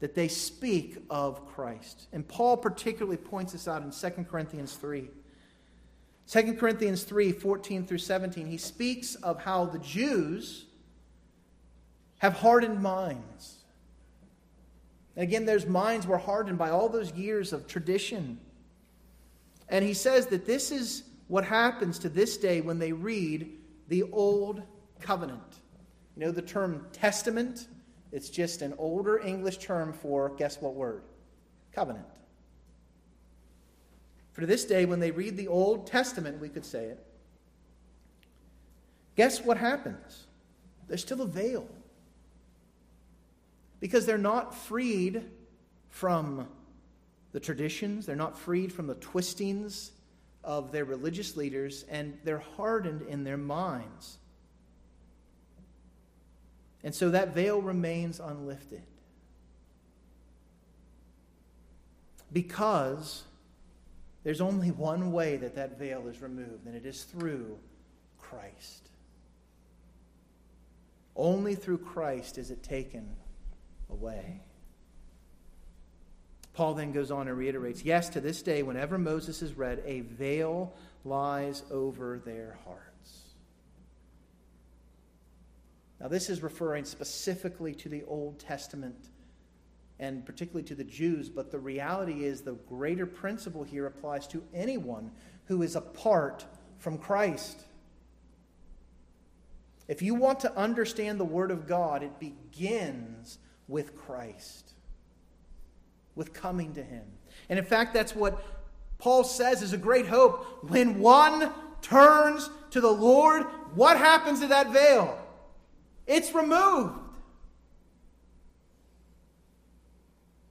[0.00, 2.08] that they speak of Christ.
[2.12, 5.08] And Paul particularly points this out in 2 Corinthians 3.
[6.28, 10.66] 2 Corinthians 3 14 through 17, he speaks of how the Jews
[12.18, 13.56] have hardened minds.
[15.14, 18.38] And again, those minds were hardened by all those years of tradition.
[19.68, 23.50] And he says that this is what happens to this day when they read
[23.88, 24.62] the Old
[25.00, 25.60] Covenant.
[26.16, 27.68] You know the term testament?
[28.12, 31.02] It's just an older English term for, guess what word?
[31.72, 32.06] Covenant.
[34.32, 37.06] For this day, when they read the Old Testament, we could say it,
[39.16, 40.26] guess what happens?
[40.88, 41.66] There's still a veil
[43.80, 45.24] because they're not freed
[45.88, 46.48] from
[47.32, 49.92] the traditions, they're not freed from the twistings
[50.42, 54.18] of their religious leaders, and they're hardened in their minds.
[56.84, 58.82] And so that veil remains unlifted.
[62.32, 63.24] Because
[64.22, 67.58] there's only one way that that veil is removed, and it is through
[68.20, 68.88] Christ.
[71.16, 73.08] Only through Christ is it taken
[73.90, 74.42] away.
[76.54, 80.00] Paul then goes on and reiterates Yes, to this day, whenever Moses is read, a
[80.00, 80.74] veil
[81.04, 83.24] lies over their hearts.
[86.00, 89.10] Now, this is referring specifically to the Old Testament
[89.98, 94.42] and particularly to the Jews, but the reality is the greater principle here applies to
[94.52, 95.10] anyone
[95.46, 96.44] who is apart
[96.78, 97.62] from Christ.
[99.88, 103.38] If you want to understand the Word of God, it begins
[103.68, 104.72] with Christ,
[106.14, 107.04] with coming to Him.
[107.48, 108.42] And in fact, that's what
[108.98, 110.64] Paul says is a great hope.
[110.70, 111.52] When one
[111.82, 113.44] turns to the Lord,
[113.74, 115.18] what happens to that veil?
[116.06, 117.00] It's removed.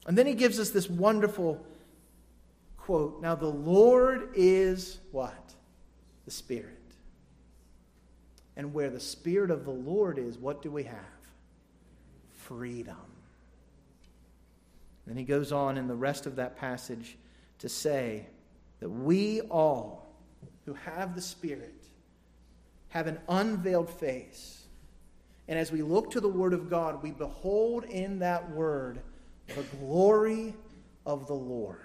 [0.07, 1.65] And then he gives us this wonderful
[2.77, 5.53] quote Now the Lord is what?
[6.25, 6.71] The Spirit.
[8.55, 11.14] And where the Spirit of the Lord is, what do we have?
[12.47, 12.95] Freedom.
[15.07, 17.17] Then he goes on in the rest of that passage
[17.59, 18.25] to say
[18.79, 20.07] that we all
[20.65, 21.73] who have the Spirit
[22.89, 24.63] have an unveiled face.
[25.47, 28.99] And as we look to the Word of God, we behold in that Word
[29.47, 30.53] the glory
[31.05, 31.79] of the Lord.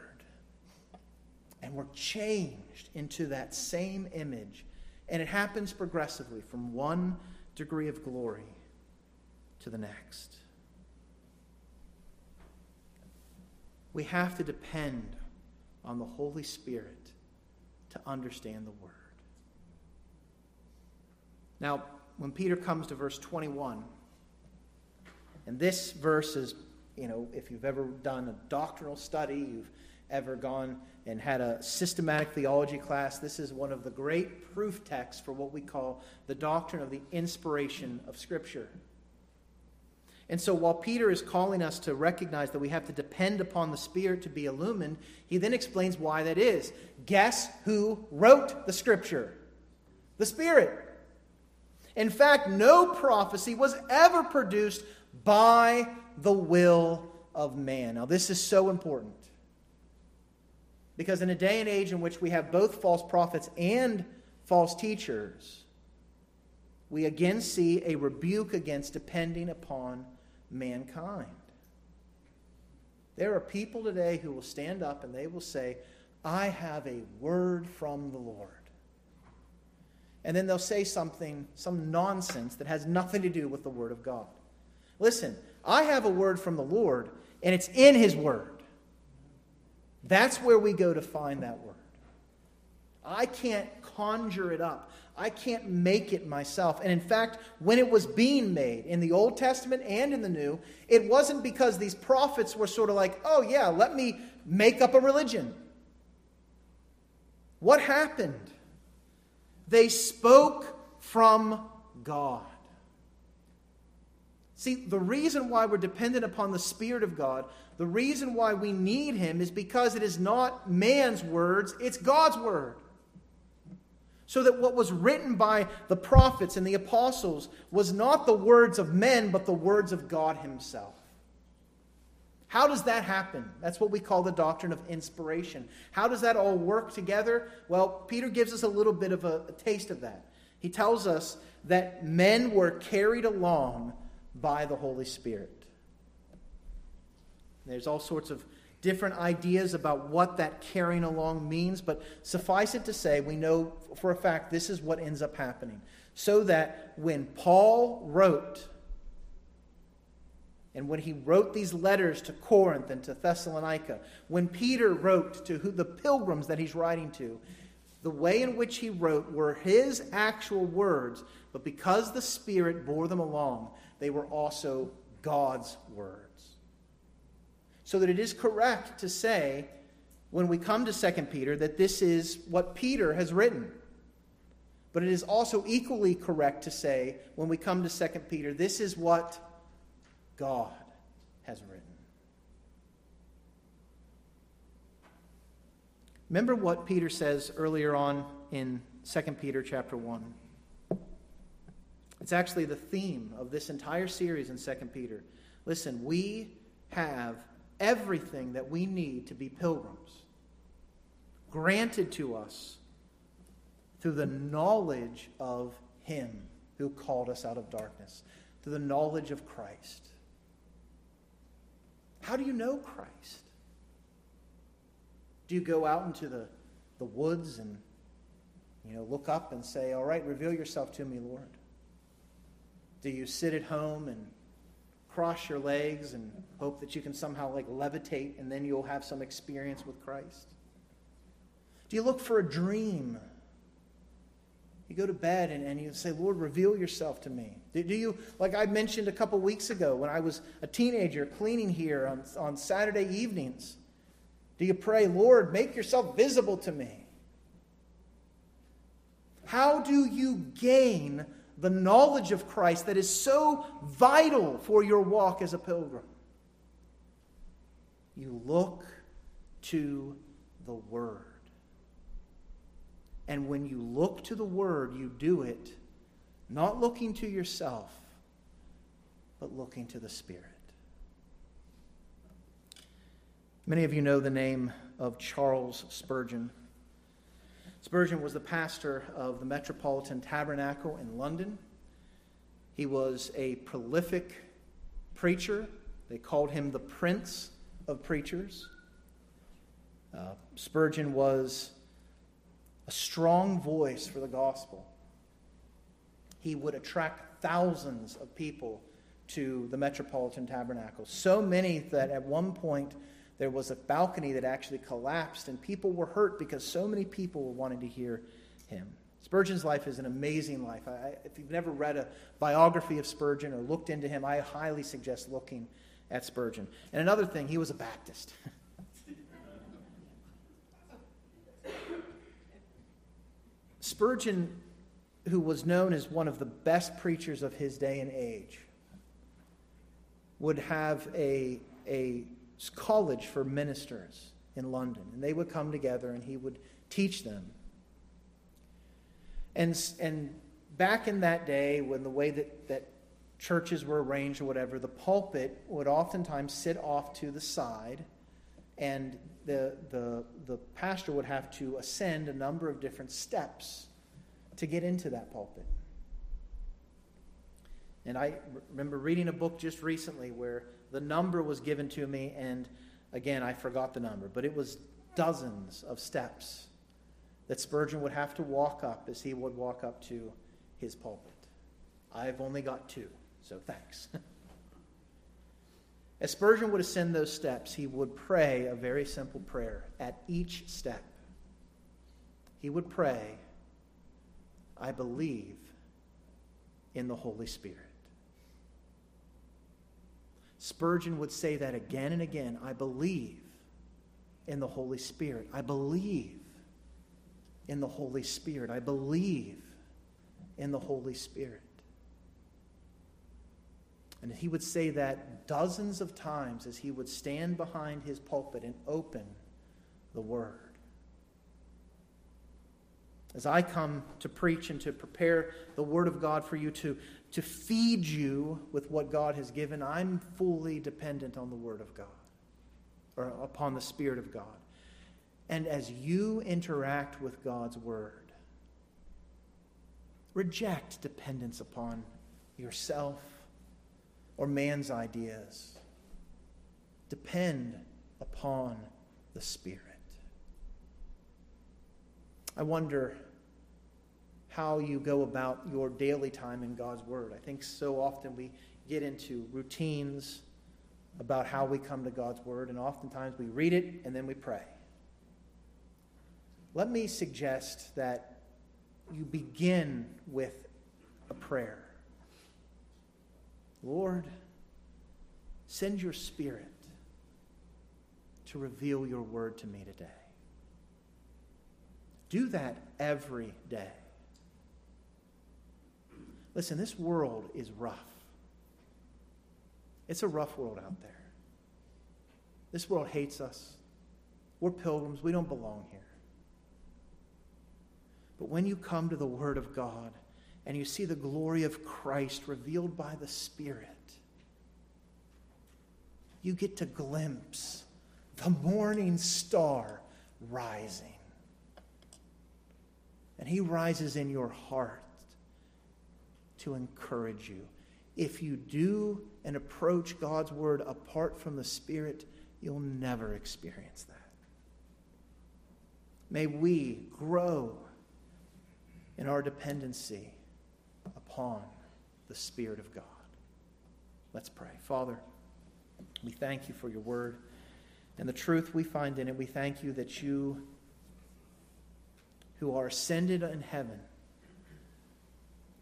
[1.62, 4.64] And we're changed into that same image.
[5.08, 7.16] And it happens progressively from one
[7.54, 8.44] degree of glory
[9.60, 10.36] to the next.
[13.92, 15.16] We have to depend
[15.84, 17.10] on the Holy Spirit
[17.90, 18.92] to understand the Word.
[21.58, 21.82] Now,
[22.18, 23.82] when Peter comes to verse 21,
[25.46, 26.54] and this verse is,
[26.96, 29.70] you know, if you've ever done a doctrinal study, you've
[30.10, 34.84] ever gone and had a systematic theology class, this is one of the great proof
[34.84, 38.68] texts for what we call the doctrine of the inspiration of Scripture.
[40.30, 43.72] And so while Peter is calling us to recognize that we have to depend upon
[43.72, 46.72] the Spirit to be illumined, he then explains why that is.
[47.04, 49.34] Guess who wrote the Scripture?
[50.18, 50.88] The Spirit.
[51.96, 54.84] In fact, no prophecy was ever produced
[55.24, 57.96] by the will of man.
[57.96, 59.16] Now, this is so important.
[60.96, 64.04] Because in a day and age in which we have both false prophets and
[64.44, 65.64] false teachers,
[66.88, 70.06] we again see a rebuke against depending upon
[70.50, 71.26] mankind.
[73.16, 75.76] There are people today who will stand up and they will say,
[76.24, 78.48] I have a word from the Lord.
[80.24, 83.90] And then they'll say something, some nonsense that has nothing to do with the Word
[83.90, 84.26] of God.
[84.98, 87.08] Listen, I have a word from the Lord,
[87.42, 88.62] and it's in His Word.
[90.04, 91.74] That's where we go to find that word.
[93.04, 94.90] I can't conjure it up.
[95.20, 96.80] I can't make it myself.
[96.82, 100.30] And in fact, when it was being made in the Old Testament and in the
[100.30, 100.58] New,
[100.88, 104.94] it wasn't because these prophets were sort of like, oh, yeah, let me make up
[104.94, 105.54] a religion.
[107.58, 108.40] What happened?
[109.68, 111.68] They spoke from
[112.02, 112.46] God.
[114.56, 117.44] See, the reason why we're dependent upon the Spirit of God,
[117.76, 122.38] the reason why we need Him is because it is not man's words, it's God's
[122.38, 122.76] word
[124.30, 128.78] so that what was written by the prophets and the apostles was not the words
[128.78, 130.94] of men, but the words of God Himself.
[132.46, 133.50] How does that happen?
[133.60, 135.68] That's what we call the doctrine of inspiration.
[135.90, 137.50] How does that all work together?
[137.66, 140.24] Well, Peter gives us a little bit of a, a taste of that.
[140.60, 143.94] He tells us that men were carried along
[144.36, 145.64] by the Holy Spirit.
[147.66, 148.44] There's all sorts of
[148.82, 153.72] different ideas about what that carrying along means, but suffice it to say, we know
[153.96, 155.80] for a fact this is what ends up happening.
[156.14, 158.66] So that when Paul wrote,
[160.74, 165.58] and when he wrote these letters to Corinth and to Thessalonica, when Peter wrote to
[165.58, 167.38] who, the pilgrims that he's writing to,
[168.02, 171.22] the way in which he wrote were his actual words,
[171.52, 173.68] but because the Spirit bore them along,
[173.98, 176.29] they were also God's words
[177.90, 179.64] so that it is correct to say,
[180.30, 183.68] when we come to 2 Peter, that this is what Peter has written.
[184.92, 188.78] But it is also equally correct to say, when we come to 2 Peter, this
[188.78, 189.40] is what
[190.36, 190.70] God
[191.42, 191.82] has written.
[196.28, 200.32] Remember what Peter says earlier on in 2 Peter chapter 1.
[202.20, 205.24] It's actually the theme of this entire series in 2 Peter.
[205.66, 206.52] Listen, we
[206.90, 207.34] have
[207.80, 210.10] everything that we need to be pilgrims,
[211.50, 212.76] granted to us
[214.00, 216.42] through the knowledge of Him
[216.78, 218.22] who called us out of darkness,
[218.62, 220.08] through the knowledge of Christ.
[222.20, 223.40] How do you know Christ?
[225.48, 226.46] Do you go out into the,
[226.98, 227.76] the woods and
[228.86, 231.48] you know look up and say, All right, reveal yourself to me, Lord?
[233.02, 234.26] Do you sit at home and
[235.14, 239.04] cross your legs and hope that you can somehow like levitate and then you'll have
[239.04, 240.46] some experience with Christ?
[241.88, 243.18] Do you look for a dream?
[244.88, 247.56] You go to bed and, and you say, Lord, reveal yourself to me.
[247.72, 251.26] Do, do you, like I mentioned a couple weeks ago when I was a teenager
[251.26, 253.76] cleaning here on, on Saturday evenings,
[254.58, 257.06] do you pray, Lord, make yourself visible to me?
[259.46, 261.24] How do you gain
[261.60, 266.04] the knowledge of Christ that is so vital for your walk as a pilgrim?
[268.16, 268.84] You look
[269.62, 270.16] to
[270.66, 271.24] the Word.
[273.28, 275.70] And when you look to the Word, you do it
[276.50, 277.92] not looking to yourself,
[279.38, 280.44] but looking to the Spirit.
[283.66, 286.50] Many of you know the name of Charles Spurgeon.
[287.82, 291.58] Spurgeon was the pastor of the Metropolitan Tabernacle in London.
[292.76, 294.44] He was a prolific
[295.14, 295.66] preacher.
[296.10, 297.50] They called him the Prince
[297.88, 298.68] of Preachers.
[300.14, 301.70] Uh, Spurgeon was
[302.86, 304.86] a strong voice for the gospel.
[306.40, 308.82] He would attract thousands of people
[309.28, 311.06] to the Metropolitan Tabernacle.
[311.06, 312.92] So many that at one point
[313.40, 317.42] there was a balcony that actually collapsed, and people were hurt because so many people
[317.42, 318.20] were wanting to hear
[318.66, 318.86] him.
[319.22, 320.86] Spurgeon's life is an amazing life.
[320.86, 322.06] I, if you've never read a
[322.38, 325.68] biography of Spurgeon or looked into him, I highly suggest looking
[326.10, 326.68] at Spurgeon.
[326.92, 328.34] And another thing, he was a Baptist.
[333.80, 334.54] Spurgeon,
[335.30, 338.60] who was known as one of the best preachers of his day and age,
[340.40, 342.24] would have a, a
[342.68, 345.04] college for ministers in London.
[345.14, 346.58] And they would come together and he would
[346.90, 347.46] teach them.
[349.56, 350.34] And, and
[350.76, 352.88] back in that day, when the way that, that
[353.38, 358.04] churches were arranged or whatever, the pulpit would oftentimes sit off to the side,
[358.78, 363.86] and the, the, the pastor would have to ascend a number of different steps
[364.56, 365.66] to get into that pulpit.
[368.04, 368.34] And I
[368.70, 372.68] remember reading a book just recently where the number was given to me, and
[373.12, 374.78] again, I forgot the number, but it was
[375.14, 376.66] dozens of steps
[377.48, 380.32] that Spurgeon would have to walk up as he would walk up to
[380.78, 381.32] his pulpit.
[382.14, 383.08] I've only got two,
[383.42, 384.08] so thanks.
[386.20, 390.68] as Spurgeon would ascend those steps, he would pray a very simple prayer at each
[390.68, 391.02] step.
[392.60, 393.38] He would pray,
[394.78, 395.56] I believe
[396.94, 397.89] in the Holy Spirit.
[400.60, 402.58] Spurgeon would say that again and again.
[402.62, 403.38] I believe
[404.46, 405.48] in the Holy Spirit.
[405.54, 406.38] I believe
[407.66, 408.68] in the Holy Spirit.
[408.68, 409.56] I believe
[410.58, 411.62] in the Holy Spirit.
[414.20, 418.62] And he would say that dozens of times as he would stand behind his pulpit
[418.62, 419.24] and open
[420.12, 420.58] the Word.
[423.34, 426.98] As I come to preach and to prepare the Word of God for you to
[427.32, 431.94] to feed you with what God has given, I'm fully dependent on the Word of
[431.94, 432.06] God
[433.16, 434.44] or upon the Spirit of God.
[435.48, 438.32] And as you interact with God's Word,
[440.34, 442.04] reject dependence upon
[442.56, 443.20] yourself
[444.36, 445.78] or man's ideas.
[447.08, 447.74] Depend
[448.20, 448.76] upon
[449.34, 449.80] the Spirit.
[452.56, 453.16] I wonder
[454.60, 457.32] how you go about your daily time in God's Word.
[457.34, 458.50] I think so often we
[458.90, 460.42] get into routines
[461.18, 464.34] about how we come to God's Word, and oftentimes we read it and then we
[464.34, 464.60] pray.
[466.74, 468.36] Let me suggest that
[469.10, 470.68] you begin with
[471.30, 471.82] a prayer
[473.82, 474.26] Lord,
[475.68, 476.66] send your Spirit
[478.48, 480.20] to reveal your Word to me today.
[482.28, 483.88] Do that every day.
[486.60, 488.04] Listen, this world is rough.
[490.08, 491.22] It's a rough world out there.
[492.70, 493.78] This world hates us.
[494.60, 495.22] We're pilgrims.
[495.22, 496.02] We don't belong here.
[498.38, 500.12] But when you come to the Word of God
[500.66, 503.88] and you see the glory of Christ revealed by the Spirit,
[506.42, 507.84] you get to glimpse
[508.36, 510.02] the morning star
[510.50, 511.14] rising.
[513.38, 515.02] And He rises in your heart
[516.60, 517.66] to encourage you.
[518.16, 522.26] If you do and approach God's word apart from the Spirit,
[522.60, 524.16] you'll never experience that.
[526.30, 527.76] May we grow
[529.18, 530.32] in our dependency
[531.16, 531.62] upon
[532.28, 533.04] the Spirit of God.
[534.32, 534.70] Let's pray.
[534.80, 535.18] Father,
[536.22, 537.38] we thank you for your word
[538.18, 539.36] and the truth we find in it.
[539.36, 540.62] We thank you that you,
[542.58, 543.98] who are ascended in heaven,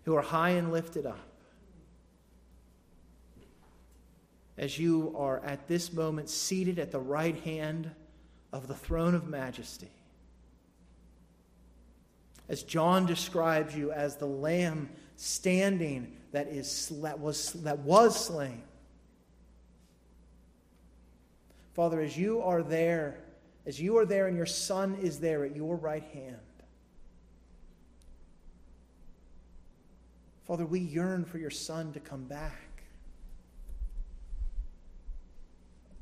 [0.09, 1.21] who are high and lifted up,
[4.57, 7.91] as you are at this moment seated at the right hand
[8.51, 9.91] of the throne of majesty,
[12.49, 18.63] as John describes you as the lamb standing that, is, that, was, that was slain.
[21.75, 23.19] Father, as you are there,
[23.67, 26.39] as you are there and your Son is there at your right hand,
[30.49, 32.83] Father, we yearn for your Son to come back.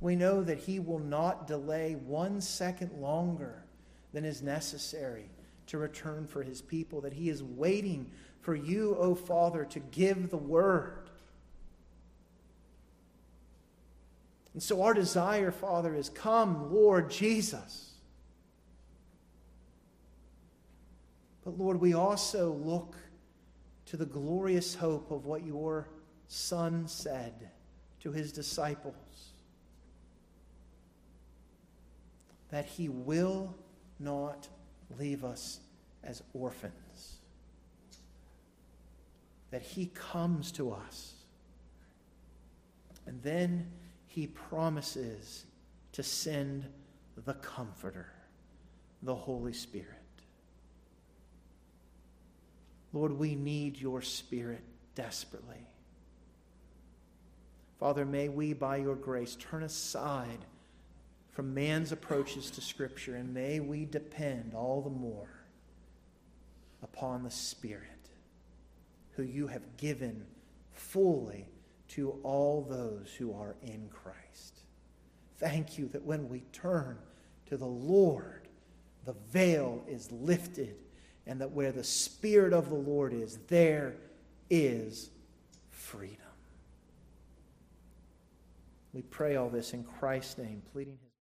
[0.01, 3.65] We know that he will not delay one second longer
[4.13, 5.29] than is necessary
[5.67, 8.09] to return for his people, that he is waiting
[8.41, 11.11] for you, O Father, to give the word.
[14.53, 17.95] And so our desire, Father, is come, Lord Jesus.
[21.45, 22.97] But Lord, we also look
[23.87, 25.89] to the glorious hope of what your
[26.29, 27.51] Son said
[28.01, 29.31] to his disciples
[32.51, 33.55] that he will
[33.99, 34.49] not
[34.99, 35.61] leave us
[36.05, 37.19] as orphans,
[39.51, 41.15] that he comes to us.
[43.07, 43.71] And then
[44.07, 45.45] he promises
[45.93, 46.67] to send
[47.25, 48.13] the Comforter,
[49.03, 50.06] the Holy Spirit.
[52.93, 54.63] Lord, we need your Spirit
[54.95, 55.67] desperately.
[57.79, 60.45] Father, may we, by your grace, turn aside
[61.33, 65.29] from man's approaches to Scripture, and may we depend all the more
[66.83, 67.83] upon the Spirit,
[69.13, 70.25] who you have given
[70.73, 71.47] fully
[71.89, 74.61] to all those who are in Christ.
[75.37, 76.99] Thank you that when we turn
[77.47, 78.49] to the Lord,
[79.05, 80.77] the veil is lifted,
[81.27, 83.95] and that where the Spirit of the Lord is, there
[84.49, 85.11] is
[85.71, 86.19] freedom.
[88.93, 90.99] We pray all this in Christ's name, pleading